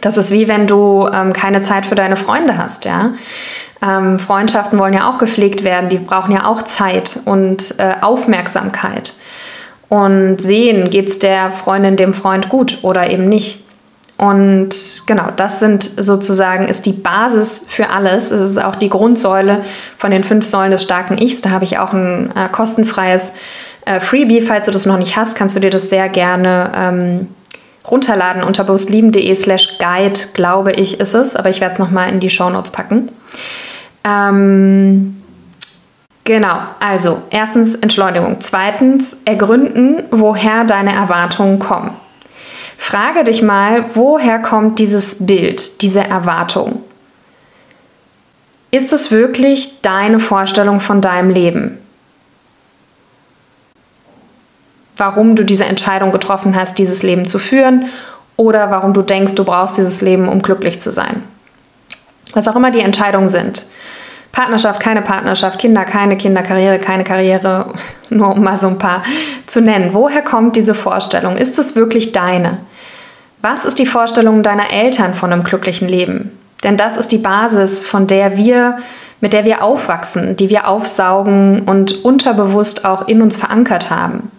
[0.00, 3.14] Das ist wie wenn du ähm, keine Zeit für deine Freunde hast, ja.
[3.80, 9.12] Ähm, Freundschaften wollen ja auch gepflegt werden, die brauchen ja auch Zeit und äh, Aufmerksamkeit.
[9.88, 13.64] Und sehen, geht es der Freundin, dem Freund gut oder eben nicht.
[14.18, 18.32] Und genau, das sind sozusagen, ist die Basis für alles.
[18.32, 19.62] Es ist auch die Grundsäule
[19.96, 21.40] von den fünf Säulen des starken Ichs.
[21.40, 23.32] Da habe ich auch ein äh, kostenfreies
[23.86, 24.40] äh, Freebie.
[24.40, 27.28] Falls du das noch nicht hast, kannst du dir das sehr gerne ähm,
[27.88, 31.36] runterladen unter bewusstlieben.de slash guide, glaube ich, ist es.
[31.36, 33.10] Aber ich werde es nochmal in die Show Notes packen.
[34.02, 35.17] Ähm,
[36.28, 38.36] genau, also erstens Entschleunigung.
[38.40, 41.96] Zweitens ergründen, woher deine Erwartungen kommen.
[42.76, 46.82] Frage dich mal, woher kommt dieses Bild, diese Erwartung?
[48.70, 51.78] Ist es wirklich deine Vorstellung von deinem Leben?
[54.98, 57.86] Warum du diese Entscheidung getroffen hast, dieses Leben zu führen
[58.36, 61.22] oder warum du denkst, du brauchst dieses Leben, um glücklich zu sein.
[62.34, 63.66] Was auch immer die Entscheidungen sind.
[64.38, 67.74] Partnerschaft, keine Partnerschaft, Kinder, keine Kinder, Karriere, keine Karriere,
[68.08, 69.02] nur um mal so ein paar
[69.46, 69.94] zu nennen.
[69.94, 71.36] Woher kommt diese Vorstellung?
[71.36, 72.58] Ist es wirklich deine?
[73.42, 76.30] Was ist die Vorstellung deiner Eltern von einem glücklichen Leben?
[76.62, 78.78] Denn das ist die Basis, von der wir,
[79.20, 84.30] mit der wir aufwachsen, die wir aufsaugen und unterbewusst auch in uns verankert haben.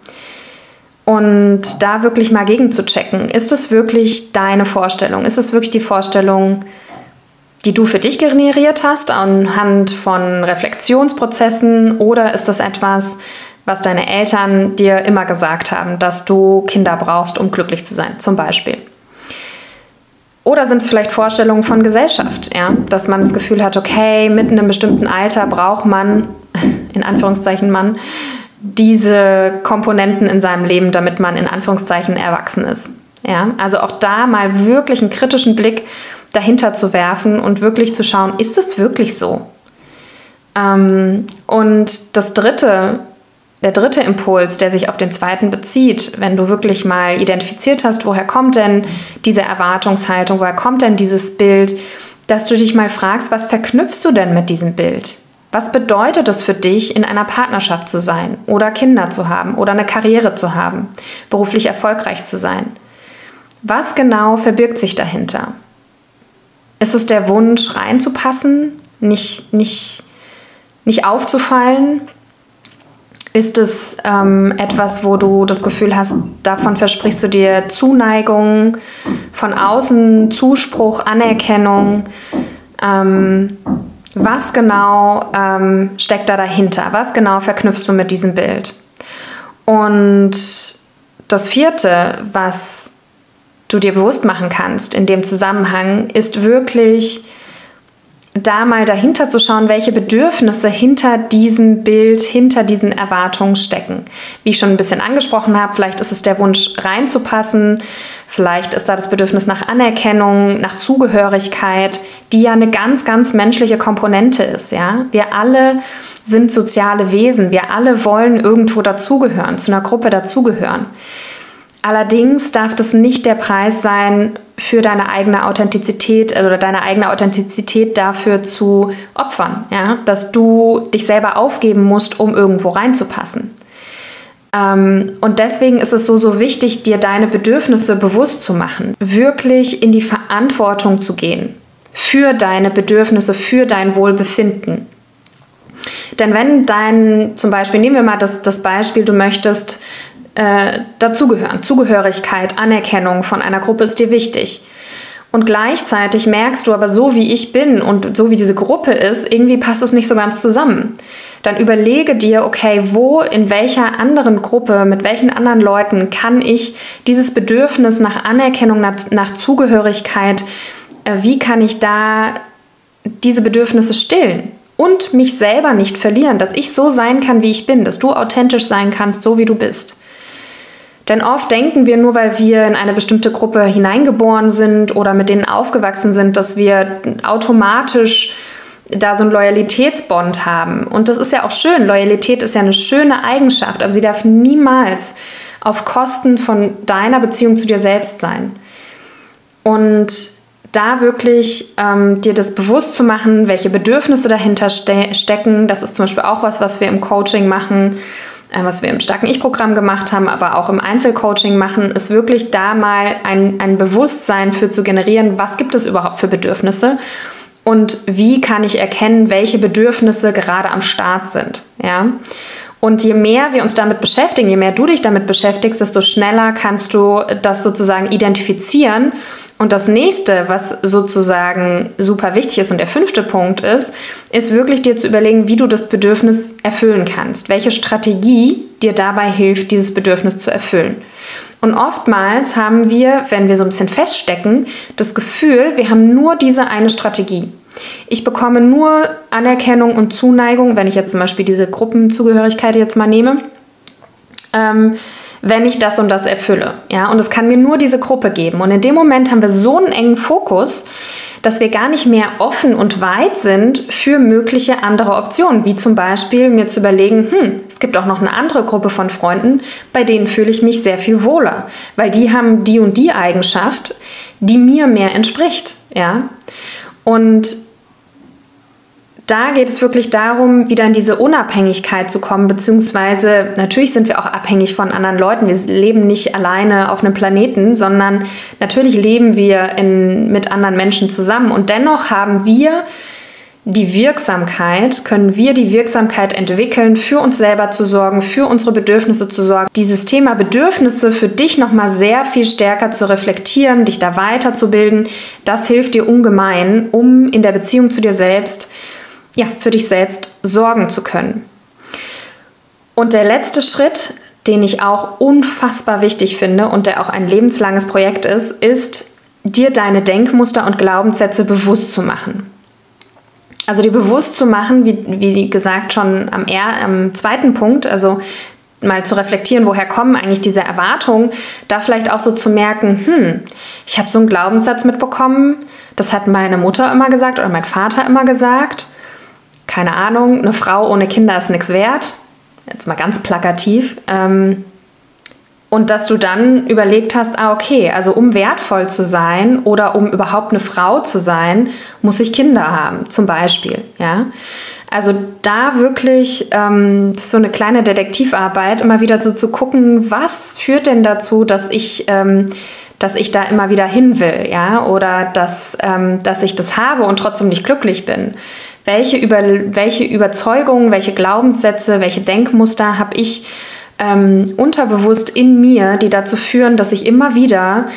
[1.04, 5.26] Und da wirklich mal gegen zu checken, ist es wirklich deine Vorstellung?
[5.26, 6.64] Ist es wirklich die Vorstellung,
[7.64, 13.18] die du für dich generiert hast anhand von Reflexionsprozessen oder ist das etwas,
[13.66, 18.18] was deine Eltern dir immer gesagt haben, dass du Kinder brauchst, um glücklich zu sein,
[18.18, 18.78] zum Beispiel?
[20.42, 22.72] Oder sind es vielleicht Vorstellungen von Gesellschaft, ja?
[22.88, 26.28] dass man das Gefühl hat, okay, mitten in einem bestimmten Alter braucht man,
[26.94, 27.98] in Anführungszeichen Mann,
[28.62, 32.90] diese Komponenten in seinem Leben, damit man in Anführungszeichen erwachsen ist.
[33.26, 33.48] Ja?
[33.58, 35.84] Also auch da mal wirklich einen kritischen Blick
[36.32, 39.46] dahinter zu werfen und wirklich zu schauen, ist es wirklich so?
[40.56, 43.00] Ähm, und das dritte,
[43.62, 48.06] der dritte Impuls, der sich auf den zweiten bezieht, wenn du wirklich mal identifiziert hast,
[48.06, 48.84] woher kommt denn
[49.24, 51.74] diese Erwartungshaltung, woher kommt denn dieses Bild,
[52.26, 55.18] dass du dich mal fragst, was verknüpfst du denn mit diesem Bild?
[55.52, 59.72] Was bedeutet es für dich, in einer Partnerschaft zu sein oder Kinder zu haben oder
[59.72, 60.88] eine Karriere zu haben,
[61.28, 62.66] beruflich erfolgreich zu sein?
[63.62, 65.54] Was genau verbirgt sich dahinter?
[66.80, 70.02] Ist es der Wunsch, reinzupassen, nicht, nicht,
[70.84, 72.00] nicht aufzufallen?
[73.32, 78.76] Ist es ähm, etwas, wo du das Gefühl hast, davon versprichst du dir Zuneigung,
[79.30, 82.04] von außen Zuspruch, Anerkennung?
[82.82, 83.58] Ähm,
[84.14, 86.88] was genau ähm, steckt da dahinter?
[86.90, 88.74] Was genau verknüpfst du mit diesem Bild?
[89.66, 90.32] Und
[91.28, 92.90] das vierte, was
[93.70, 97.24] du dir bewusst machen kannst in dem Zusammenhang, ist wirklich
[98.34, 104.04] da mal dahinter zu schauen, welche Bedürfnisse hinter diesem Bild, hinter diesen Erwartungen stecken.
[104.44, 107.82] Wie ich schon ein bisschen angesprochen habe, vielleicht ist es der Wunsch reinzupassen,
[108.28, 111.98] vielleicht ist da das Bedürfnis nach Anerkennung, nach Zugehörigkeit,
[112.32, 114.70] die ja eine ganz, ganz menschliche Komponente ist.
[114.70, 115.06] Ja?
[115.10, 115.80] Wir alle
[116.22, 120.86] sind soziale Wesen, wir alle wollen irgendwo dazugehören, zu einer Gruppe dazugehören.
[121.82, 127.96] Allerdings darf das nicht der Preis sein, für deine eigene Authentizität oder deine eigene Authentizität
[127.96, 129.98] dafür zu opfern, ja?
[130.04, 133.56] dass du dich selber aufgeben musst, um irgendwo reinzupassen.
[134.54, 139.82] Ähm, und deswegen ist es so, so wichtig, dir deine Bedürfnisse bewusst zu machen, wirklich
[139.82, 141.54] in die Verantwortung zu gehen
[141.92, 144.86] für deine Bedürfnisse, für dein Wohlbefinden.
[146.18, 149.80] Denn wenn dein, zum Beispiel, nehmen wir mal das, das Beispiel, du möchtest
[150.34, 151.62] äh, dazugehören.
[151.62, 154.62] Zugehörigkeit, Anerkennung von einer Gruppe ist dir wichtig.
[155.32, 159.32] Und gleichzeitig merkst du aber, so wie ich bin und so wie diese Gruppe ist,
[159.32, 160.94] irgendwie passt es nicht so ganz zusammen.
[161.42, 166.74] Dann überlege dir, okay, wo, in welcher anderen Gruppe, mit welchen anderen Leuten kann ich
[167.06, 170.44] dieses Bedürfnis nach Anerkennung, nach, nach Zugehörigkeit,
[171.04, 172.34] äh, wie kann ich da
[173.04, 174.50] diese Bedürfnisse stillen?
[174.76, 178.12] Und mich selber nicht verlieren, dass ich so sein kann, wie ich bin, dass du
[178.12, 179.99] authentisch sein kannst, so wie du bist.
[181.10, 185.28] Denn oft denken wir nur, weil wir in eine bestimmte Gruppe hineingeboren sind oder mit
[185.28, 188.36] denen aufgewachsen sind, dass wir automatisch
[188.90, 190.86] da so einen Loyalitätsbond haben.
[190.86, 191.88] Und das ist ja auch schön.
[191.88, 195.14] Loyalität ist ja eine schöne Eigenschaft, aber sie darf niemals
[195.60, 198.52] auf Kosten von deiner Beziehung zu dir selbst sein.
[199.64, 200.12] Und
[200.70, 205.96] da wirklich ähm, dir das bewusst zu machen, welche Bedürfnisse dahinter ste stecken, das ist
[205.96, 207.96] zum Beispiel auch was, was wir im Coaching machen
[208.52, 212.74] was wir im starken Ich-Programm gemacht haben, aber auch im Einzelcoaching machen, ist wirklich da
[212.74, 216.98] mal ein, ein Bewusstsein für zu generieren, was gibt es überhaupt für Bedürfnisse
[217.64, 221.62] und wie kann ich erkennen, welche Bedürfnisse gerade am Start sind.
[221.82, 222.06] Ja?
[222.80, 226.52] Und je mehr wir uns damit beschäftigen, je mehr du dich damit beschäftigst, desto schneller
[226.52, 229.12] kannst du das sozusagen identifizieren.
[229.60, 233.92] Und das nächste, was sozusagen super wichtig ist und der fünfte Punkt ist,
[234.32, 237.50] ist wirklich dir zu überlegen, wie du das Bedürfnis erfüllen kannst.
[237.50, 241.02] Welche Strategie dir dabei hilft, dieses Bedürfnis zu erfüllen.
[241.60, 246.36] Und oftmals haben wir, wenn wir so ein bisschen feststecken, das Gefühl, wir haben nur
[246.36, 247.52] diese eine Strategie.
[248.06, 253.06] Ich bekomme nur Anerkennung und Zuneigung, wenn ich jetzt zum Beispiel diese Gruppenzugehörigkeit jetzt mal
[253.06, 253.42] nehme,
[254.54, 254.96] ähm,
[255.42, 256.74] wenn ich das und das erfülle.
[256.90, 257.10] Ja?
[257.10, 258.60] Und es kann mir nur diese Gruppe geben.
[258.60, 260.84] Und in dem Moment haben wir so einen engen Fokus,
[261.42, 265.94] dass wir gar nicht mehr offen und weit sind für mögliche andere Optionen, wie zum
[265.94, 270.04] Beispiel mir zu überlegen, hm, es gibt auch noch eine andere Gruppe von Freunden, bei
[270.04, 273.94] denen fühle ich mich sehr viel wohler, weil die haben die und die Eigenschaft,
[274.40, 276.28] die mir mehr entspricht, ja.
[277.04, 277.56] Und
[279.30, 284.18] da geht es wirklich darum, wieder in diese Unabhängigkeit zu kommen, beziehungsweise natürlich sind wir
[284.18, 285.46] auch abhängig von anderen Leuten.
[285.46, 288.24] Wir leben nicht alleine auf einem Planeten, sondern
[288.58, 292.84] natürlich leben wir in, mit anderen Menschen zusammen und dennoch haben wir
[293.66, 299.28] die Wirksamkeit, können wir die Wirksamkeit entwickeln, für uns selber zu sorgen, für unsere Bedürfnisse
[299.28, 299.68] zu sorgen.
[299.76, 305.08] Dieses Thema Bedürfnisse für dich nochmal sehr viel stärker zu reflektieren, dich da weiterzubilden,
[305.44, 308.70] das hilft dir ungemein, um in der Beziehung zu dir selbst,
[309.34, 311.44] ja, für dich selbst sorgen zu können.
[312.94, 314.14] Und der letzte Schritt,
[314.46, 319.70] den ich auch unfassbar wichtig finde und der auch ein lebenslanges Projekt ist, ist, dir
[319.70, 322.50] deine Denkmuster und Glaubenssätze bewusst zu machen.
[323.66, 326.44] Also dir bewusst zu machen, wie, wie gesagt schon am,
[326.82, 328.20] am zweiten Punkt, also
[328.82, 331.30] mal zu reflektieren, woher kommen eigentlich diese Erwartungen,
[331.68, 333.40] da vielleicht auch so zu merken, hm,
[333.86, 335.56] ich habe so einen Glaubenssatz mitbekommen,
[335.96, 338.86] das hat meine Mutter immer gesagt oder mein Vater immer gesagt.
[339.70, 342.14] Keine Ahnung, eine Frau ohne Kinder ist nichts wert.
[342.72, 343.98] Jetzt mal ganz plakativ.
[344.08, 344.64] Ähm,
[345.68, 350.08] und dass du dann überlegt hast, ah, okay, also um wertvoll zu sein oder um
[350.08, 351.68] überhaupt eine Frau zu sein,
[352.02, 353.84] muss ich Kinder haben, zum Beispiel.
[353.98, 354.26] Ja?
[354.90, 360.88] Also da wirklich ähm, so eine kleine Detektivarbeit, immer wieder so zu gucken, was führt
[360.88, 362.46] denn dazu, dass ich, ähm,
[362.98, 367.04] dass ich da immer wieder hin will, ja, oder dass, ähm, dass ich das habe
[367.04, 368.34] und trotzdem nicht glücklich bin.
[368.84, 369.42] Welche, über,
[369.74, 373.46] welche Überzeugungen, welche Glaubenssätze, welche Denkmuster habe ich
[373.98, 377.88] ähm, unterbewusst in mir, die dazu führen, dass ich immer wieder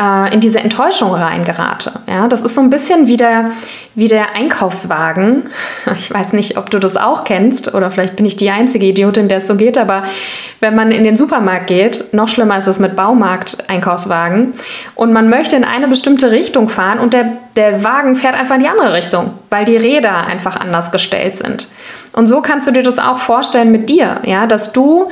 [0.00, 1.92] äh, in diese Enttäuschung reingerate.
[2.06, 3.50] Ja, das ist so ein bisschen wie der,
[3.94, 5.44] wie der Einkaufswagen.
[5.98, 9.28] Ich weiß nicht, ob du das auch kennst oder vielleicht bin ich die einzige Idiotin,
[9.28, 10.04] der es so geht, aber
[10.60, 14.52] wenn man in den Supermarkt geht, noch schlimmer ist es mit Baumarkt-Einkaufswagen
[14.94, 18.62] und man möchte in eine bestimmte Richtung fahren und der, der Wagen fährt einfach in
[18.62, 21.68] die andere Richtung, weil die Räder einfach anders gestellt sind.
[22.12, 25.10] Und so kannst du dir das auch vorstellen mit dir, ja, dass du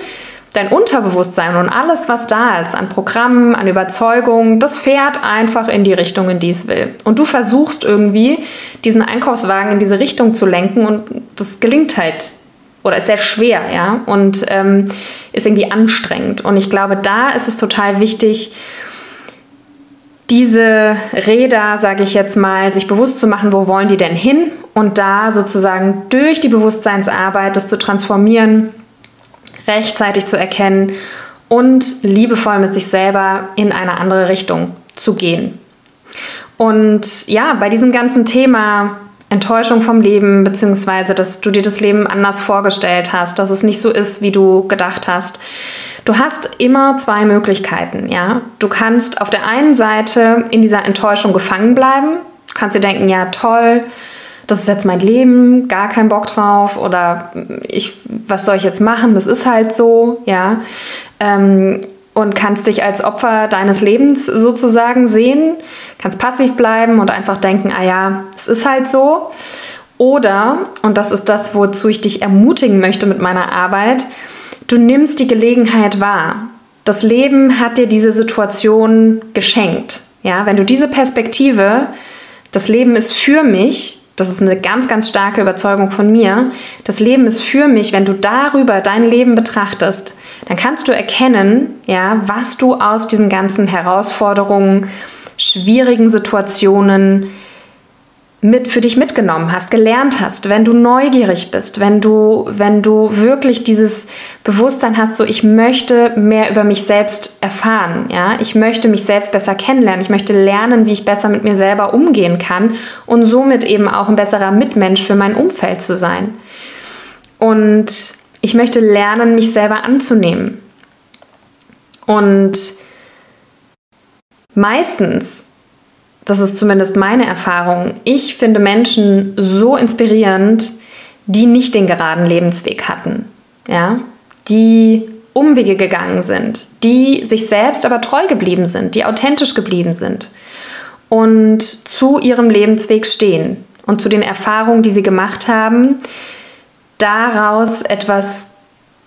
[0.53, 5.85] dein Unterbewusstsein und alles, was da ist, an Programmen, an Überzeugungen, das fährt einfach in
[5.85, 6.95] die Richtung, in die es will.
[7.05, 8.39] Und du versuchst irgendwie,
[8.85, 12.25] diesen Einkaufswagen in diese Richtung zu lenken und das gelingt halt
[12.85, 14.87] oder ist sehr schwer, ja, und ähm,
[15.33, 16.45] ist irgendwie anstrengend.
[16.45, 18.55] Und ich glaube, da ist es total wichtig,
[20.31, 24.53] diese Räder, sage ich jetzt mal, sich bewusst zu machen, wo wollen die denn hin
[24.73, 28.71] und da sozusagen durch die Bewusstseinsarbeit das zu transformieren
[29.67, 30.93] rechtzeitig zu erkennen
[31.49, 35.59] und liebevoll mit sich selber in eine andere Richtung zu gehen.
[36.57, 38.99] Und ja, bei diesem ganzen Thema
[39.29, 43.81] Enttäuschung vom Leben, beziehungsweise dass du dir das Leben anders vorgestellt hast, dass es nicht
[43.81, 45.41] so ist, wie du gedacht hast.
[46.05, 48.43] Du hast immer zwei Möglichkeiten, ja.
[48.61, 52.19] Du kannst auf der einen Seite in dieser Enttäuschung gefangen bleiben,
[52.55, 53.83] kannst dir denken, ja toll,
[54.47, 57.33] das ist jetzt mein Leben, gar keinen Bock drauf oder
[57.67, 57.95] ich,
[58.27, 59.15] was soll ich jetzt machen?
[59.15, 60.61] Das ist halt so, ja.
[61.19, 61.81] Ähm,
[62.15, 65.57] und kannst dich als Opfer deines Lebens sozusagen sehen,
[65.99, 69.31] kannst passiv bleiben und einfach denken, ah ja, es ist halt so.
[69.99, 74.07] Oder, und das ist das, wozu ich dich ermutigen möchte mit meiner Arbeit,
[74.67, 76.49] du nimmst die Gelegenheit wahr.
[76.85, 80.01] Das Leben hat dir diese Situation geschenkt.
[80.23, 81.89] Ja, wenn du diese Perspektive,
[82.51, 86.51] das Leben ist für mich, das ist eine ganz, ganz starke Überzeugung von mir.
[86.85, 90.17] Das Leben ist für mich, wenn du darüber dein Leben betrachtest,
[90.49, 94.89] dann kannst du erkennen, ja, was du aus diesen ganzen Herausforderungen,
[95.37, 97.31] schwierigen Situationen
[98.43, 103.17] mit für dich mitgenommen hast, gelernt hast, wenn du neugierig bist, wenn du, wenn du
[103.17, 104.07] wirklich dieses
[104.45, 109.33] Bewusstsein hast, so ich möchte mehr über mich selbst erfahren, ja, ich möchte mich selbst
[109.33, 112.75] besser kennenlernen, ich möchte lernen, wie ich besser mit mir selber umgehen kann
[113.07, 116.35] und somit eben auch ein besserer Mitmensch für mein Umfeld zu sein.
[117.39, 120.61] Und ich möchte lernen, mich selber anzunehmen.
[122.07, 122.59] Und
[124.55, 125.46] meistens
[126.27, 130.71] das ist zumindest meine Erfahrung, ich finde Menschen so inspirierend,
[131.27, 133.25] die nicht den geraden Lebensweg hatten,
[133.67, 134.01] ja,
[134.49, 140.31] die Umwege gegangen sind, die sich selbst aber treu geblieben sind, die authentisch geblieben sind
[141.09, 145.97] und zu ihrem Lebensweg stehen und zu den Erfahrungen, die sie gemacht haben,
[146.99, 148.49] daraus etwas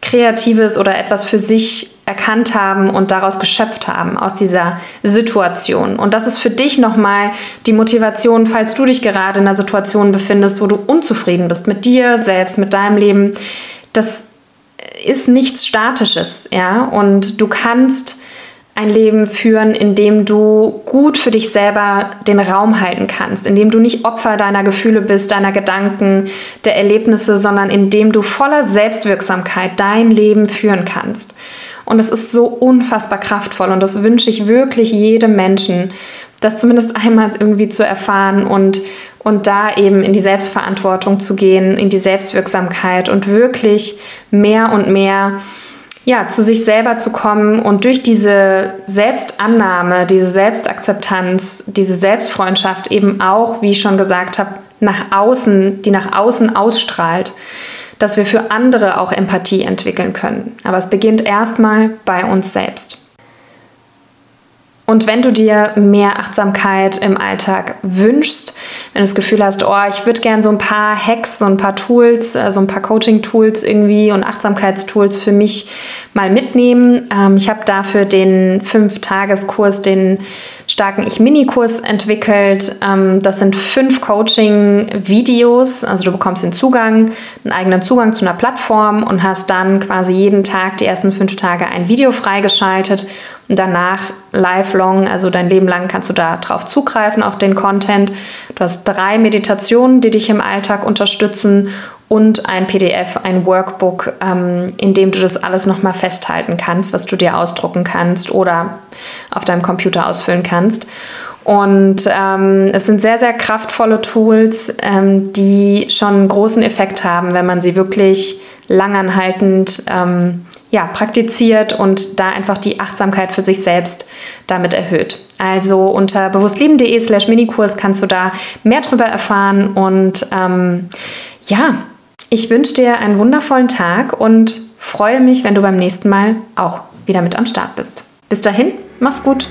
[0.02, 5.96] Kreatives oder etwas für sich erkannt haben und daraus geschöpft haben aus dieser Situation.
[5.96, 7.32] Und das ist für dich nochmal
[7.68, 11.86] die Motivation, falls du dich gerade in einer Situation befindest, wo du unzufrieden bist mit
[11.86, 13.36] dir selbst, mit deinem Leben.
[13.94, 14.24] Das
[15.06, 16.86] ist nichts Statisches, ja.
[16.86, 18.18] Und du kannst
[18.74, 23.56] ein Leben führen, in dem du gut für dich selber den Raum halten kannst, in
[23.56, 26.30] dem du nicht Opfer deiner Gefühle bist, deiner Gedanken,
[26.66, 31.36] der Erlebnisse, sondern in dem du voller Selbstwirksamkeit dein Leben führen kannst.
[31.90, 35.90] Und es ist so unfassbar kraftvoll und das wünsche ich wirklich jedem Menschen,
[36.40, 38.84] das zumindest einmal irgendwie zu erfahren und,
[39.18, 43.98] und da eben in die Selbstverantwortung zu gehen, in die Selbstwirksamkeit und wirklich
[44.30, 45.40] mehr und mehr
[46.06, 53.20] ja, zu sich selber zu kommen und durch diese Selbstannahme, diese Selbstakzeptanz, diese Selbstfreundschaft eben
[53.20, 57.34] auch, wie ich schon gesagt habe, nach außen, die nach außen ausstrahlt,
[58.00, 60.58] dass wir für andere auch Empathie entwickeln können.
[60.64, 63.00] Aber es beginnt erstmal bei uns selbst.
[64.90, 68.58] Und wenn du dir mehr Achtsamkeit im Alltag wünschst,
[68.92, 71.58] wenn du das Gefühl hast, oh, ich würde gerne so ein paar Hacks, so ein
[71.58, 75.70] paar Tools, äh, so ein paar Coaching-Tools irgendwie und Achtsamkeitstools für mich
[76.16, 77.08] mal mitnehmen.
[77.16, 80.22] Ähm, ich habe dafür den Fünf-Tageskurs, den
[80.70, 82.76] starken Ich-Mini-Kurs entwickelt.
[82.82, 85.84] Ähm, das sind fünf Coaching-Videos.
[85.84, 87.12] Also du bekommst den Zugang,
[87.44, 91.36] einen eigenen Zugang zu einer Plattform und hast dann quasi jeden Tag die ersten fünf
[91.36, 93.08] Tage ein Video freigeschaltet
[93.50, 98.12] und danach lifelong, also dein Leben lang kannst du da drauf zugreifen auf den Content.
[98.54, 101.70] Du hast drei Meditationen, die dich im Alltag unterstützen
[102.10, 107.06] und ein PDF, ein Workbook, ähm, in dem du das alles nochmal festhalten kannst, was
[107.06, 108.80] du dir ausdrucken kannst oder
[109.32, 110.88] auf deinem Computer ausfüllen kannst.
[111.44, 117.34] Und ähm, es sind sehr, sehr kraftvolle Tools, ähm, die schon einen großen Effekt haben,
[117.34, 123.64] wenn man sie wirklich langanhaltend ähm, ja, praktiziert und da einfach die Achtsamkeit für sich
[123.64, 124.08] selbst
[124.48, 125.20] damit erhöht.
[125.38, 128.32] Also unter bewusstleben.de slash Minikurs kannst du da
[128.64, 130.90] mehr drüber erfahren und ähm,
[131.46, 131.76] ja,
[132.30, 136.82] ich wünsche dir einen wundervollen Tag und freue mich, wenn du beim nächsten Mal auch
[137.06, 138.04] wieder mit am Start bist.
[138.30, 139.48] Bis dahin, mach's gut.